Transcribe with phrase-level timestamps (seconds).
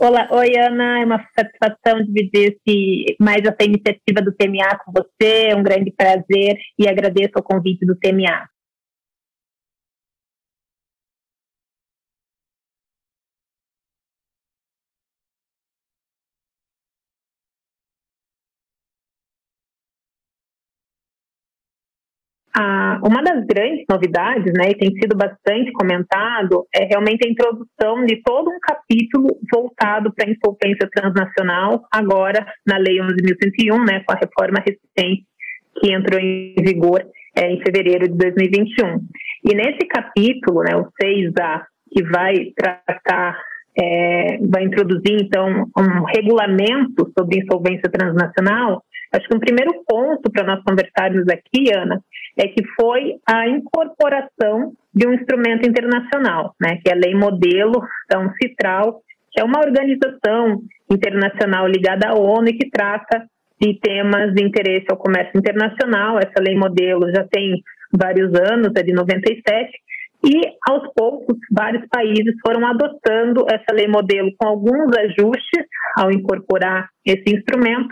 [0.00, 5.48] Olá, oi Ana, é uma satisfação dividir esse, mais essa iniciativa do TMA com você,
[5.50, 8.48] é um grande prazer e agradeço o convite do TMA.
[22.56, 28.22] Uma das grandes novidades, né, e tem sido bastante comentado, é realmente a introdução de
[28.22, 34.18] todo um capítulo voltado para a insolvência transnacional, agora na Lei 11.101, né, com a
[34.18, 35.26] reforma recente
[35.80, 37.04] que entrou em vigor
[37.36, 39.00] é, em fevereiro de 2021.
[39.44, 43.36] E nesse capítulo, né, o 6A, que vai tratar,
[43.76, 48.82] é, vai introduzir, então, um regulamento sobre insolvência transnacional,
[49.14, 52.00] Acho que um primeiro ponto para nós conversarmos aqui, Ana,
[52.36, 57.80] é que foi a incorporação de um instrumento internacional, né, que é a Lei Modelo,
[58.04, 63.24] então CITRAL, que é uma organização internacional ligada à ONU e que trata
[63.60, 66.18] de temas de interesse ao comércio internacional.
[66.18, 69.70] Essa lei modelo já tem vários anos, é de 97,
[70.24, 76.88] e aos poucos vários países foram adotando essa lei modelo com alguns ajustes ao incorporar
[77.04, 77.88] esse instrumento,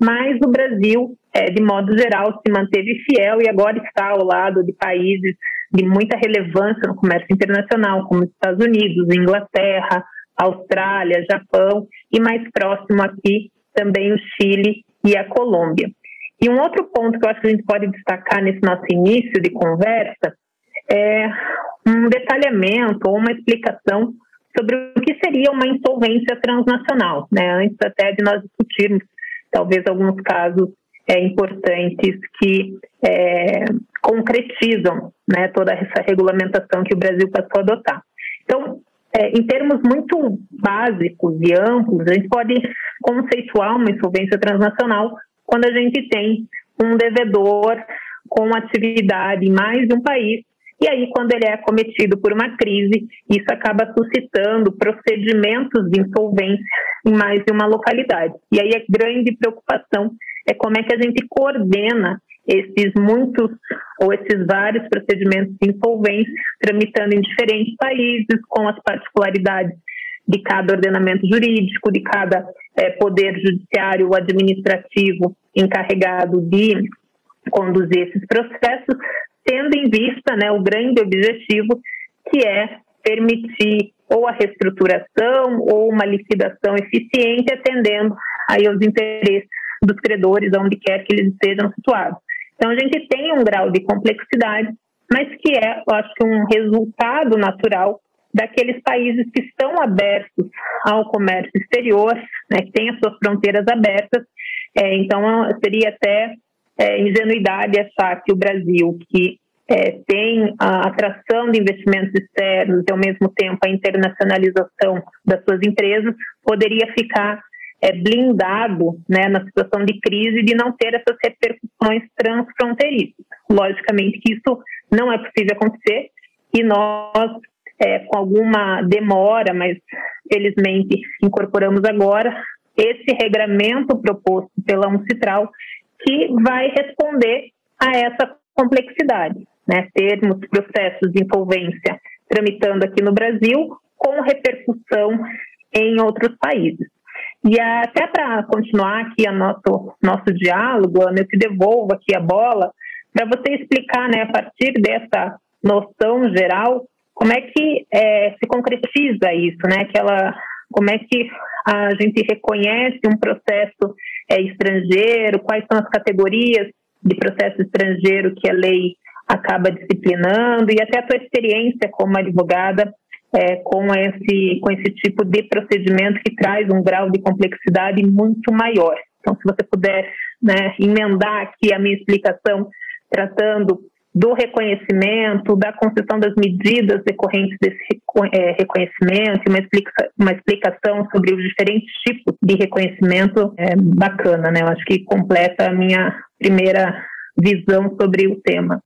[0.00, 4.64] mas o Brasil, é, de modo geral, se manteve fiel e agora está ao lado
[4.64, 5.36] de países
[5.72, 10.04] de muita relevância no comércio internacional, como os Estados Unidos, Inglaterra,
[10.36, 15.88] Austrália, Japão e mais próximo aqui também o Chile e a Colômbia.
[16.42, 19.40] E um outro ponto que eu acho que a gente pode destacar nesse nosso início
[19.42, 20.34] de conversa
[20.90, 21.28] é
[21.86, 24.12] um detalhamento ou uma explicação
[24.56, 27.64] sobre o que seria uma insolvência transnacional, né?
[27.64, 29.02] Antes até de nós discutirmos
[29.50, 30.68] talvez alguns casos
[31.06, 33.64] é, importantes que é,
[34.00, 38.02] concretizam né, toda essa regulamentação que o Brasil passou a adotar.
[38.44, 38.80] Então,
[39.16, 42.54] é, em termos muito básicos e amplos, a gente pode
[43.02, 46.46] conceituar uma insolvência transnacional quando a gente tem
[46.82, 47.76] um devedor
[48.28, 50.44] com atividade em mais de um país
[50.80, 56.64] e aí, quando ele é cometido por uma crise, isso acaba suscitando procedimentos de insolvência
[57.06, 58.34] em mais de uma localidade.
[58.52, 60.12] E aí a grande preocupação
[60.48, 63.50] é como é que a gente coordena esses muitos
[64.00, 69.76] ou esses vários procedimentos de insolvência tramitando em diferentes países, com as particularidades
[70.26, 72.46] de cada ordenamento jurídico, de cada
[72.76, 76.88] é, poder judiciário ou administrativo encarregado de
[77.50, 78.96] conduzir esses processos,
[79.44, 81.80] tendo em vista né, o grande objetivo
[82.30, 88.14] que é permitir ou a reestruturação ou uma liquidação eficiente, atendendo
[88.48, 89.48] aí aos interesses
[89.82, 92.18] dos credores, onde quer que eles estejam situados.
[92.54, 94.68] Então, a gente tem um grau de complexidade,
[95.10, 98.00] mas que é, eu acho que, um resultado natural
[98.32, 100.46] daqueles países que estão abertos
[100.84, 102.14] ao comércio exterior,
[102.50, 104.24] né, que têm as suas fronteiras abertas.
[104.76, 105.22] É, então,
[105.64, 106.34] seria até
[106.78, 109.38] é, ingenuidade achar que o Brasil, que
[109.70, 115.60] é, tem a atração de investimentos externos e, ao mesmo tempo, a internacionalização das suas
[115.64, 117.40] empresas, poderia ficar
[117.80, 123.24] é, blindado né, na situação de crise de não ter essas repercussões transfronteiriças.
[123.48, 126.10] Logicamente que isso não é possível acontecer
[126.52, 127.30] e nós,
[127.80, 129.78] é, com alguma demora, mas
[130.30, 132.42] felizmente incorporamos agora,
[132.76, 135.50] esse regramento proposto pela Uncitral
[136.00, 139.88] que vai responder a essa complexidade, né?
[139.94, 145.18] Termos processos de insolvência tramitando aqui no Brasil com repercussão
[145.74, 146.88] em outros países.
[147.44, 152.20] E até para continuar aqui o nosso, nosso diálogo, Ana, eu te devolvo aqui a
[152.20, 152.70] bola
[153.12, 159.32] para você explicar, né, a partir dessa noção geral, como é que é, se concretiza
[159.34, 159.82] isso, né?
[159.82, 160.34] Aquela,
[160.70, 161.28] como é que
[161.66, 163.94] a gente reconhece um processo
[164.30, 166.68] é, estrangeiro, quais são as categorias
[167.02, 168.94] de processo estrangeiro que a lei
[169.30, 172.92] acaba disciplinando e até a tua experiência como advogada
[173.32, 178.52] é, com esse com esse tipo de procedimento que traz um grau de complexidade muito
[178.52, 178.96] maior.
[179.20, 180.10] Então, se você puder
[180.42, 182.68] né, emendar aqui a minha explicação
[183.08, 183.78] tratando
[184.12, 187.78] do reconhecimento, da concessão das medidas decorrentes desse
[188.32, 194.62] é, reconhecimento, uma, explica, uma explicação sobre os diferentes tipos de reconhecimento é bacana, né?
[194.62, 197.04] Eu acho que completa a minha primeira
[197.38, 198.82] visão sobre o tema.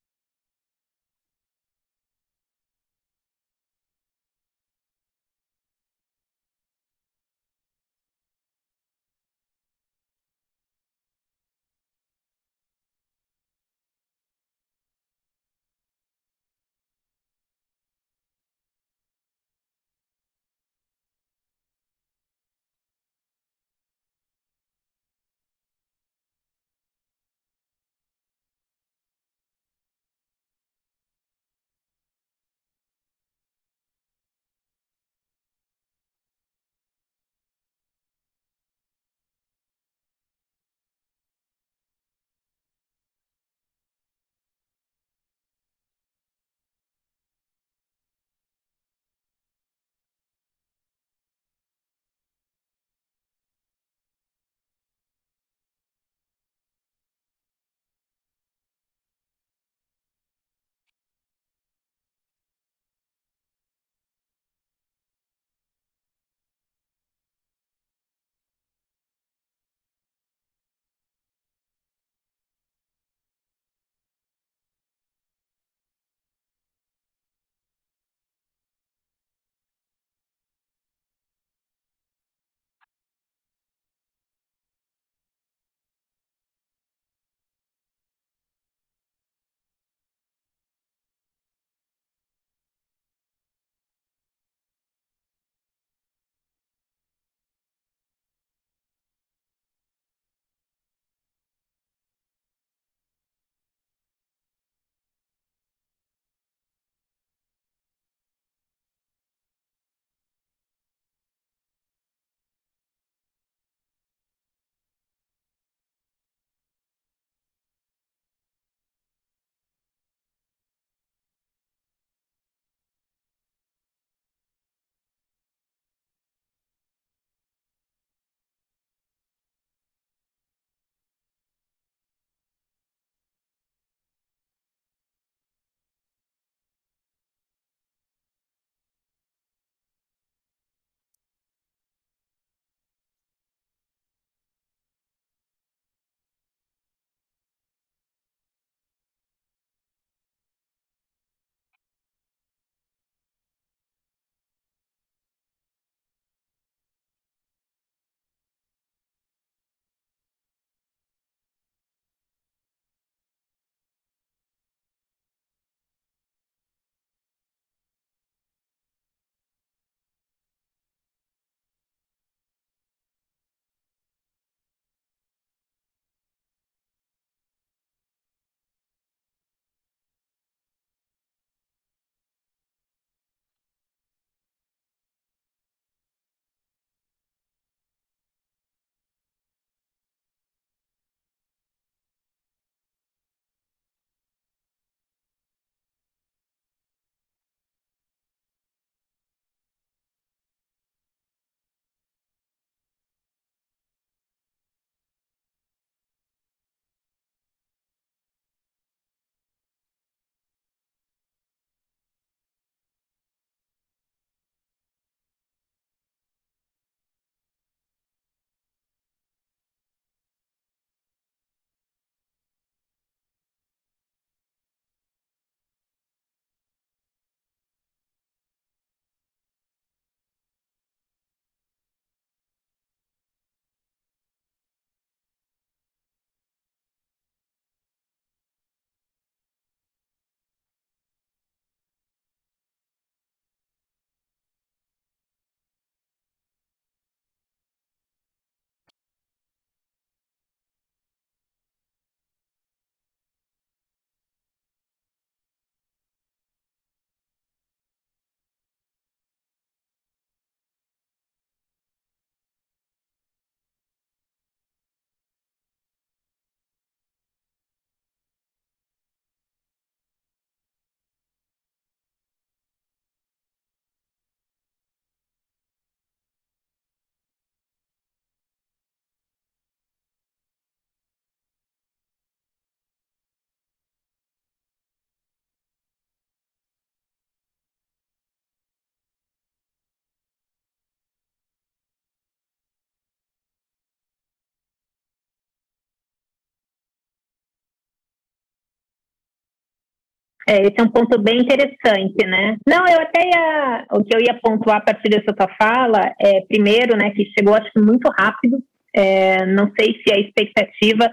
[300.46, 302.56] É, esse é um ponto bem interessante, né?
[302.66, 306.42] Não, eu até ia, o que eu ia pontuar a partir dessa tua fala é,
[306.42, 308.58] primeiro, né, que chegou acho muito rápido,
[308.94, 311.10] é, não sei se a expectativa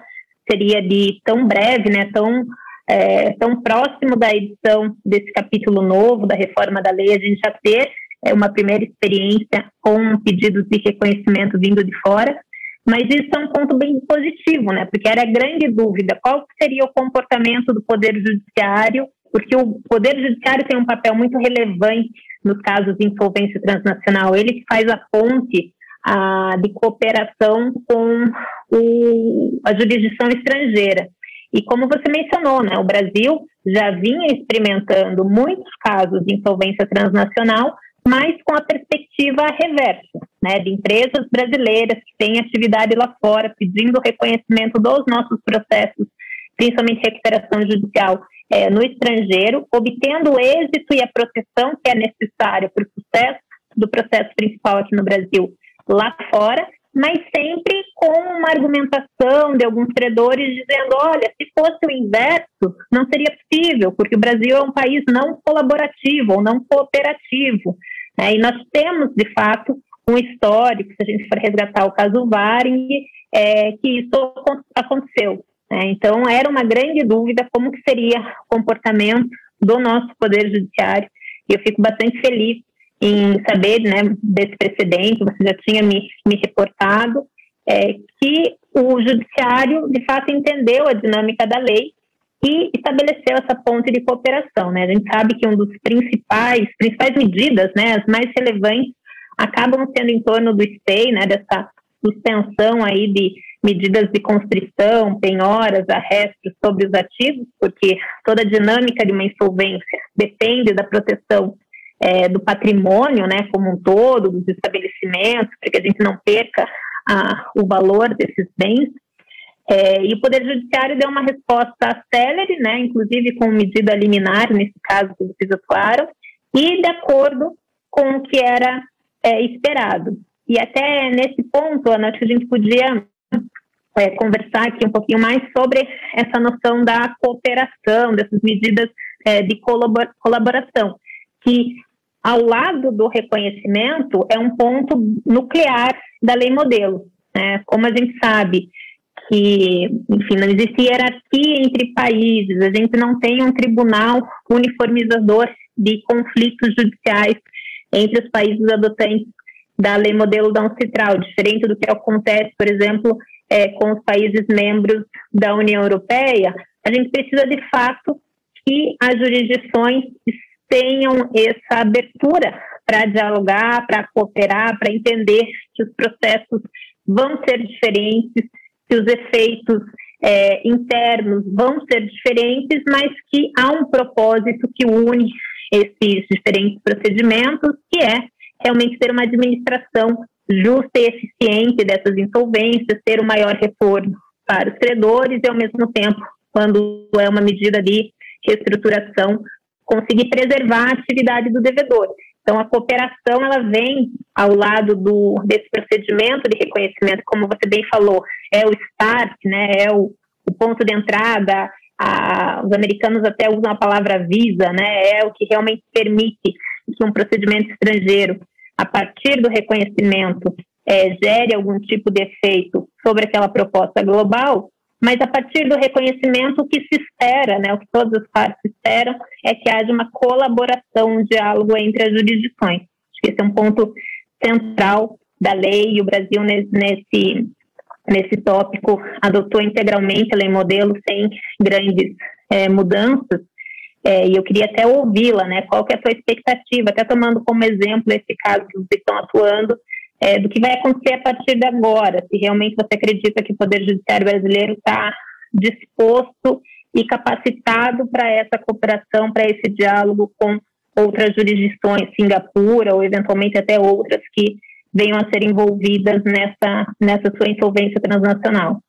[0.49, 2.45] seria de tão breve, né, tão,
[2.89, 7.51] é, tão próximo da edição desse capítulo novo da reforma da lei, a gente já
[7.63, 7.89] ter
[8.25, 12.37] é, uma primeira experiência com pedidos de reconhecimento vindo de fora,
[12.85, 16.93] mas isso é um ponto bem positivo, né, porque era grande dúvida, qual seria o
[16.93, 22.11] comportamento do Poder Judiciário porque o Poder Judiciário tem um papel muito relevante
[22.43, 24.35] nos casos de insolvência transnacional.
[24.35, 25.73] Ele que faz a ponte
[26.61, 28.25] de cooperação com
[28.71, 31.07] o, a jurisdição estrangeira.
[31.53, 37.75] E como você mencionou, né, o Brasil já vinha experimentando muitos casos de insolvência transnacional,
[38.07, 44.01] mas com a perspectiva reversa, né, de empresas brasileiras que têm atividade lá fora, pedindo
[44.03, 46.07] reconhecimento dos nossos processos,
[46.57, 52.69] principalmente recuperação judicial é, no estrangeiro, obtendo o êxito e a proteção que é necessária
[52.73, 53.39] para o sucesso
[53.75, 55.53] do processo principal aqui no Brasil
[55.87, 61.91] lá fora, mas sempre com uma argumentação de alguns credores dizendo: olha, se fosse o
[61.91, 67.77] inverso, não seria possível, porque o Brasil é um país não colaborativo ou não cooperativo.
[68.19, 68.33] Né?
[68.33, 69.77] E nós temos, de fato,
[70.09, 72.87] um histórico, se a gente for resgatar o caso Varing,
[73.33, 74.33] é, que isso
[74.75, 75.45] aconteceu.
[75.71, 79.29] É, então, era uma grande dúvida como que seria o comportamento
[79.61, 81.09] do nosso Poder Judiciário,
[81.49, 82.57] e eu fico bastante feliz
[83.01, 87.25] em saber né, desse precedente, você já tinha me, me reportado,
[87.67, 91.93] é, que o Judiciário, de fato, entendeu a dinâmica da lei
[92.43, 94.71] e estabeleceu essa ponte de cooperação.
[94.71, 94.83] Né?
[94.83, 98.93] A gente sabe que um dos principais, principais medidas, né, as mais relevantes,
[99.37, 101.69] acabam sendo em torno do STEI, né, dessa
[102.03, 109.05] suspensão aí de medidas de constrição, penhoras, arrestos sobre os ativos, porque toda a dinâmica
[109.05, 111.55] de uma insolvência depende da proteção
[112.01, 116.67] é, do patrimônio, né, como um todo, dos estabelecimentos, para que a gente não perca
[117.07, 118.89] a, o valor desses bens.
[119.69, 124.73] É, e o Poder Judiciário deu uma resposta célere, né, inclusive com medida liminar, nesse
[124.83, 126.07] caso que vocês atuaram,
[126.55, 127.55] e de acordo
[127.91, 128.81] com o que era
[129.23, 130.17] é, esperado.
[130.47, 133.05] E até nesse ponto, Ana, acho que a gente podia
[133.97, 135.79] é, conversar aqui um pouquinho mais sobre
[136.15, 138.89] essa noção da cooperação, dessas medidas
[139.25, 140.95] é, de colaboração,
[141.43, 141.75] que
[142.23, 147.05] ao lado do reconhecimento é um ponto nuclear da lei modelo.
[147.35, 147.61] Né?
[147.65, 148.69] Como a gente sabe
[149.27, 156.01] que, enfim, não existe hierarquia entre países, a gente não tem um tribunal uniformizador de
[156.03, 157.35] conflitos judiciais
[157.93, 159.27] entre os países adotantes
[159.77, 163.17] da lei modelo da UNCITRAL, diferente do que acontece, por exemplo,
[163.51, 166.55] é, com os países membros da União Europeia,
[166.85, 168.17] a gente precisa de fato
[168.65, 170.05] que as jurisdições
[170.69, 176.61] tenham essa abertura para dialogar, para cooperar, para entender que os processos
[177.05, 178.49] vão ser diferentes,
[178.89, 179.83] que os efeitos
[180.23, 185.29] é, internos vão ser diferentes, mas que há um propósito que une
[185.73, 188.27] esses diferentes procedimentos, que é
[188.63, 190.07] realmente ter uma administração
[190.49, 195.55] justa e eficiente dessas insolvências, ter o um maior retorno para os credores e, ao
[195.55, 196.21] mesmo tempo,
[196.51, 198.11] quando é uma medida de
[198.45, 199.41] reestruturação,
[199.85, 202.07] conseguir preservar a atividade do devedor.
[202.41, 207.83] Então, a cooperação ela vem ao lado do, desse procedimento de reconhecimento, como você bem
[207.89, 210.11] falou, é o start, né, é o,
[210.49, 211.71] o ponto de entrada.
[211.99, 217.05] A, os americanos até usam a palavra visa, né, é o que realmente permite que
[217.05, 218.39] um procedimento estrangeiro
[218.81, 220.55] a partir do reconhecimento,
[220.87, 226.63] é, gere algum tipo de efeito sobre aquela proposta global, mas a partir do reconhecimento,
[226.63, 230.09] o que se espera, né, o que todas as partes esperam, é que haja uma
[230.11, 232.81] colaboração, um diálogo entre as jurisdições.
[232.81, 233.93] Acho que esse é um ponto
[234.43, 237.47] central da lei e o Brasil nesse,
[238.09, 241.29] nesse tópico adotou integralmente a lei modelo sem
[241.61, 242.15] grandes
[242.51, 243.41] é, mudanças,
[244.03, 245.61] é, e eu queria até ouvi-la, né?
[245.63, 249.17] Qual que é a sua expectativa, até tomando como exemplo esse caso que vocês estão
[249.17, 249.77] atuando,
[250.19, 253.57] é, do que vai acontecer a partir de agora, se realmente você acredita que o
[253.57, 255.13] Poder Judiciário brasileiro está
[255.53, 256.61] disposto
[256.95, 260.59] e capacitado para essa cooperação, para esse diálogo com
[260.97, 264.57] outras jurisdições, Singapura ou eventualmente até outras que
[264.93, 268.79] venham a ser envolvidas nessa, nessa sua insolvência transnacional.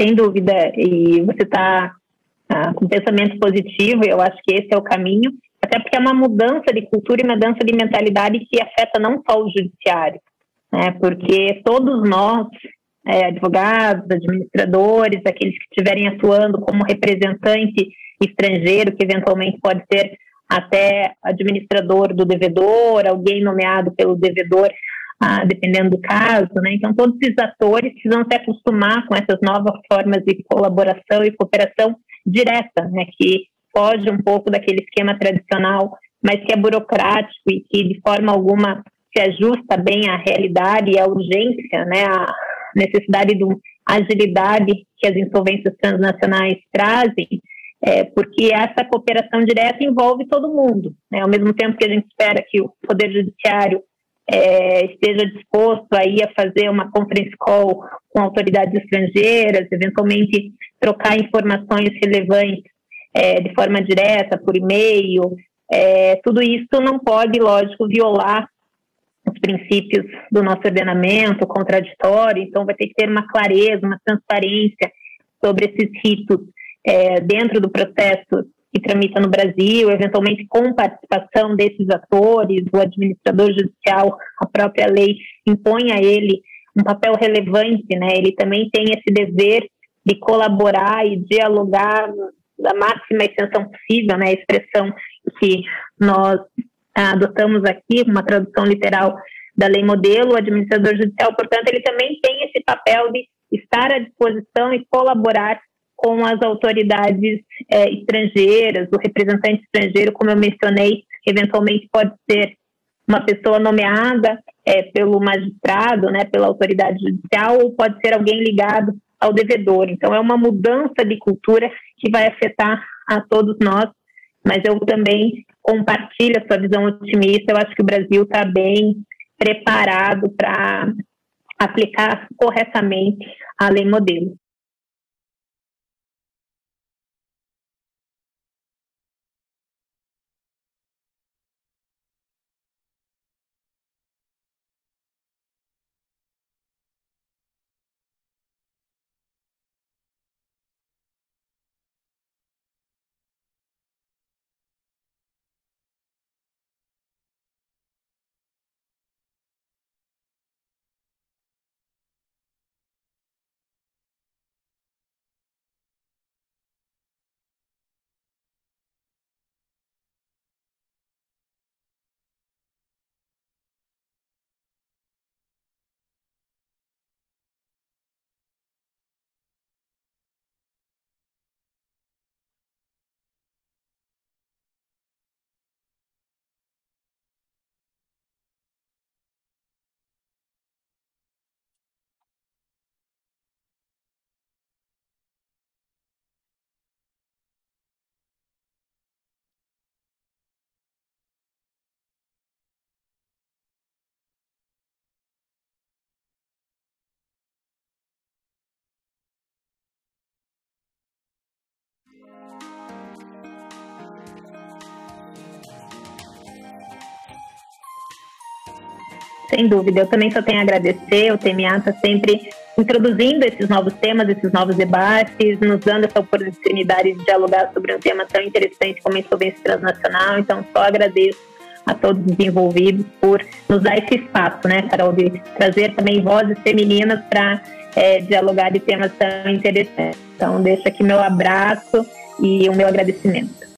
[0.00, 1.92] Sem dúvida, e você está
[2.48, 5.30] ah, com pensamento positivo, eu acho que esse é o caminho,
[5.62, 9.22] até porque é uma mudança de cultura e uma mudança de mentalidade que afeta não
[9.28, 10.18] só o judiciário,
[10.72, 12.46] né, porque todos nós,
[13.06, 17.90] é, advogados, administradores, aqueles que estiverem atuando como representante
[18.22, 20.16] estrangeiro, que eventualmente pode ser
[20.48, 24.70] até administrador do devedor, alguém nomeado pelo devedor,
[25.20, 26.74] ah, dependendo do caso, né?
[26.74, 31.94] Então, todos esses atores precisam se acostumar com essas novas formas de colaboração e cooperação
[32.24, 33.04] direta, né?
[33.18, 38.32] Que foge um pouco daquele esquema tradicional, mas que é burocrático e que, de forma
[38.32, 38.82] alguma,
[39.14, 42.04] se ajusta bem à realidade e à urgência, né?
[42.06, 42.26] A
[42.74, 43.44] necessidade de
[43.86, 47.28] agilidade que as insolvências transnacionais trazem,
[47.82, 50.94] é, porque essa cooperação direta envolve todo mundo.
[51.10, 51.20] Né?
[51.20, 53.82] Ao mesmo tempo que a gente espera que o Poder Judiciário
[54.32, 61.90] é, esteja disposto aí a fazer uma conference call com autoridades estrangeiras, eventualmente trocar informações
[62.02, 62.70] relevantes
[63.12, 65.36] é, de forma direta, por e-mail,
[65.70, 68.48] é, tudo isso não pode, lógico, violar
[69.28, 74.90] os princípios do nosso ordenamento contraditório, então vai ter que ter uma clareza, uma transparência
[75.44, 76.38] sobre esses ritos
[77.26, 84.16] dentro do processo que tramita no Brasil, eventualmente com participação desses atores, o administrador judicial,
[84.38, 86.40] a própria lei impõe a ele
[86.78, 88.08] um papel relevante, né?
[88.16, 89.68] Ele também tem esse dever
[90.06, 92.12] de colaborar e dialogar
[92.58, 94.28] da máxima extensão possível, né?
[94.28, 94.92] A expressão
[95.40, 95.62] que
[95.98, 96.38] nós
[96.94, 99.16] adotamos aqui, uma tradução literal
[99.56, 103.98] da lei modelo, o administrador judicial, portanto, ele também tem esse papel de estar à
[103.98, 105.60] disposição e colaborar
[106.02, 112.54] com as autoridades é, estrangeiras, o representante estrangeiro, como eu mencionei, eventualmente pode ser
[113.06, 118.94] uma pessoa nomeada é, pelo magistrado, né, pela autoridade judicial, ou pode ser alguém ligado
[119.20, 119.90] ao devedor.
[119.90, 123.90] Então, é uma mudança de cultura que vai afetar a todos nós,
[124.42, 127.52] mas eu também compartilho sua visão otimista.
[127.52, 128.96] Eu acho que o Brasil está bem
[129.36, 130.94] preparado para
[131.58, 133.26] aplicar corretamente
[133.60, 134.39] a lei modelo.
[219.50, 221.32] Sem dúvida, eu também só tenho a agradecer.
[221.32, 227.12] O TMA está sempre introduzindo esses novos temas, esses novos debates, nos dando essa oportunidade
[227.12, 230.38] de dialogar sobre um tema tão interessante como a insolvência transnacional.
[230.38, 231.38] Então, só agradeço
[231.84, 236.56] a todos os envolvidos por nos dar esse espaço, né, Carol, de trazer também vozes
[236.60, 237.60] femininas para
[237.96, 240.20] é, dialogar de temas tão interessantes.
[240.36, 242.06] Então, deixo aqui meu abraço
[242.40, 243.60] e o meu agradecimento.